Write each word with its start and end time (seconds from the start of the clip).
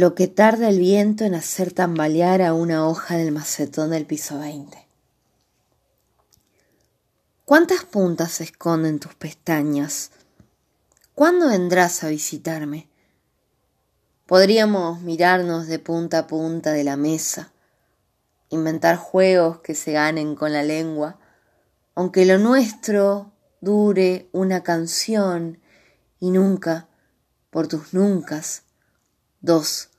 lo 0.00 0.14
que 0.14 0.28
tarda 0.28 0.70
el 0.70 0.78
viento 0.78 1.24
en 1.24 1.34
hacer 1.34 1.74
tambalear 1.74 2.40
a 2.40 2.54
una 2.54 2.88
hoja 2.88 3.18
del 3.18 3.32
macetón 3.32 3.90
del 3.90 4.06
piso 4.06 4.38
20. 4.38 4.88
¿Cuántas 7.44 7.84
puntas 7.84 8.32
se 8.32 8.44
esconden 8.44 8.98
tus 8.98 9.14
pestañas? 9.14 10.10
¿Cuándo 11.14 11.48
vendrás 11.48 12.02
a 12.02 12.08
visitarme? 12.08 12.88
Podríamos 14.24 15.02
mirarnos 15.02 15.66
de 15.66 15.78
punta 15.78 16.20
a 16.20 16.26
punta 16.26 16.72
de 16.72 16.84
la 16.84 16.96
mesa, 16.96 17.52
inventar 18.48 18.96
juegos 18.96 19.60
que 19.60 19.74
se 19.74 19.92
ganen 19.92 20.34
con 20.34 20.54
la 20.54 20.62
lengua, 20.62 21.18
aunque 21.94 22.24
lo 22.24 22.38
nuestro 22.38 23.32
dure 23.60 24.30
una 24.32 24.62
canción 24.62 25.60
y 26.20 26.30
nunca, 26.30 26.88
por 27.50 27.68
tus 27.68 27.92
nunca, 27.92 28.40
dos. 29.42 29.89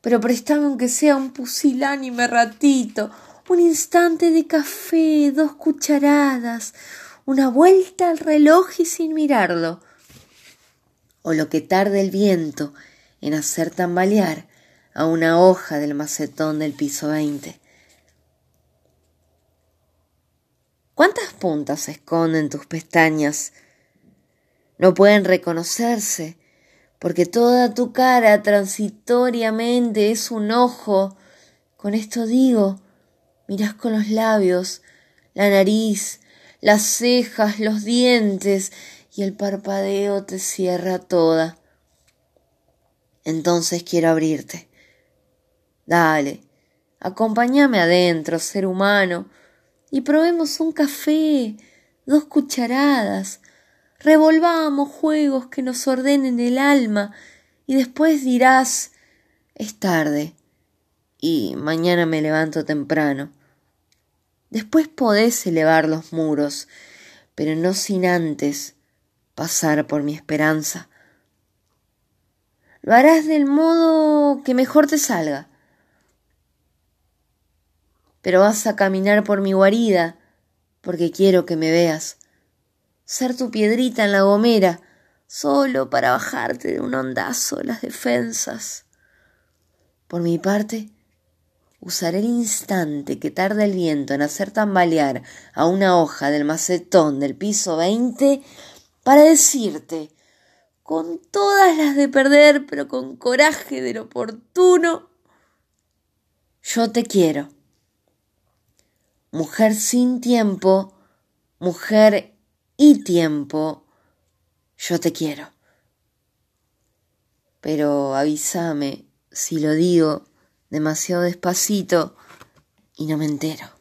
Pero 0.00 0.20
préstame 0.20 0.66
aunque 0.66 0.88
sea 0.88 1.16
un 1.16 1.32
pusilánime 1.32 2.26
ratito, 2.26 3.10
un 3.48 3.60
instante 3.60 4.30
de 4.30 4.46
café, 4.46 5.32
dos 5.32 5.52
cucharadas, 5.52 6.74
una 7.26 7.48
vuelta 7.48 8.10
al 8.10 8.18
reloj 8.18 8.68
y 8.78 8.86
sin 8.86 9.12
mirarlo, 9.12 9.80
o 11.22 11.32
lo 11.32 11.48
que 11.48 11.60
tarde 11.60 12.00
el 12.00 12.10
viento 12.10 12.72
en 13.20 13.34
hacer 13.34 13.70
tambalear 13.70 14.46
a 14.94 15.04
una 15.06 15.40
hoja 15.40 15.78
del 15.78 15.94
macetón 15.94 16.58
del 16.58 16.72
piso 16.72 17.08
20. 17.08 17.60
¿Cuántas 20.94 21.32
puntas 21.32 21.88
esconden 21.88 22.50
tus 22.50 22.66
pestañas? 22.66 23.52
No 24.78 24.94
pueden 24.94 25.24
reconocerse, 25.24 26.36
porque 27.00 27.24
toda 27.24 27.74
tu 27.74 27.92
cara 27.92 28.42
transitoriamente 28.42 30.12
es 30.12 30.30
un 30.30 30.52
ojo. 30.52 31.16
Con 31.76 31.94
esto 31.94 32.26
digo, 32.26 32.78
miras 33.48 33.74
con 33.74 33.92
los 33.92 34.10
labios, 34.10 34.82
la 35.32 35.48
nariz, 35.48 36.20
las 36.60 36.82
cejas, 36.82 37.58
los 37.58 37.84
dientes, 37.84 38.70
y 39.16 39.22
el 39.22 39.32
parpadeo 39.32 40.24
te 40.24 40.38
cierra 40.38 40.98
toda. 40.98 41.58
Entonces 43.24 43.82
quiero 43.82 44.10
abrirte. 44.10 44.68
Dale, 45.86 46.42
acompáñame 47.00 47.80
adentro, 47.80 48.38
ser 48.38 48.66
humano, 48.66 49.28
y 49.90 50.02
probemos 50.02 50.60
un 50.60 50.72
café, 50.72 51.56
dos 52.04 52.24
cucharadas, 52.24 53.40
revolvamos 54.00 54.88
juegos 54.88 55.46
que 55.46 55.62
nos 55.62 55.86
ordenen 55.86 56.40
el 56.40 56.58
alma, 56.58 57.12
y 57.66 57.76
después 57.76 58.24
dirás, 58.24 58.92
es 59.54 59.78
tarde, 59.78 60.34
y 61.18 61.54
mañana 61.56 62.06
me 62.06 62.22
levanto 62.22 62.64
temprano. 62.64 63.30
Después 64.48 64.88
podés 64.88 65.46
elevar 65.46 65.88
los 65.88 66.12
muros, 66.12 66.66
pero 67.34 67.54
no 67.54 67.74
sin 67.74 68.04
antes 68.06 68.74
pasar 69.34 69.86
por 69.86 70.02
mi 70.02 70.14
esperanza. 70.14 70.88
Lo 72.82 72.94
harás 72.94 73.26
del 73.26 73.46
modo 73.46 74.42
que 74.42 74.54
mejor 74.54 74.86
te 74.86 74.98
salga. 74.98 75.48
Pero 78.22 78.40
vas 78.40 78.66
a 78.66 78.76
caminar 78.76 79.22
por 79.22 79.40
mi 79.40 79.52
guarida 79.52 80.16
porque 80.80 81.10
quiero 81.10 81.46
que 81.46 81.56
me 81.56 81.70
veas. 81.70 82.19
Ser 83.10 83.36
tu 83.36 83.50
piedrita 83.50 84.04
en 84.04 84.12
la 84.12 84.22
gomera, 84.22 84.80
solo 85.26 85.90
para 85.90 86.12
bajarte 86.12 86.74
de 86.74 86.80
un 86.80 86.94
ondazo 86.94 87.60
las 87.64 87.80
defensas. 87.80 88.84
Por 90.06 90.22
mi 90.22 90.38
parte, 90.38 90.92
usaré 91.80 92.20
el 92.20 92.26
instante 92.26 93.18
que 93.18 93.32
tarda 93.32 93.64
el 93.64 93.72
viento 93.72 94.14
en 94.14 94.22
hacer 94.22 94.52
tambalear 94.52 95.24
a 95.54 95.66
una 95.66 96.00
hoja 96.00 96.30
del 96.30 96.44
macetón 96.44 97.18
del 97.18 97.34
piso 97.34 97.76
veinte 97.76 98.44
para 99.02 99.22
decirte, 99.22 100.12
con 100.84 101.18
todas 101.32 101.76
las 101.76 101.96
de 101.96 102.08
perder, 102.08 102.64
pero 102.64 102.86
con 102.86 103.16
coraje 103.16 103.82
del 103.82 103.98
oportuno, 103.98 105.10
yo 106.62 106.92
te 106.92 107.02
quiero. 107.02 107.48
Mujer 109.32 109.74
sin 109.74 110.20
tiempo, 110.20 110.94
mujer 111.58 112.36
y 112.82 113.04
tiempo, 113.04 113.84
yo 114.78 114.98
te 114.98 115.12
quiero. 115.12 115.50
Pero 117.60 118.14
avísame 118.14 119.04
si 119.30 119.60
lo 119.60 119.74
digo 119.74 120.24
demasiado 120.70 121.20
despacito 121.20 122.16
y 122.96 123.04
no 123.04 123.18
me 123.18 123.26
entero. 123.26 123.79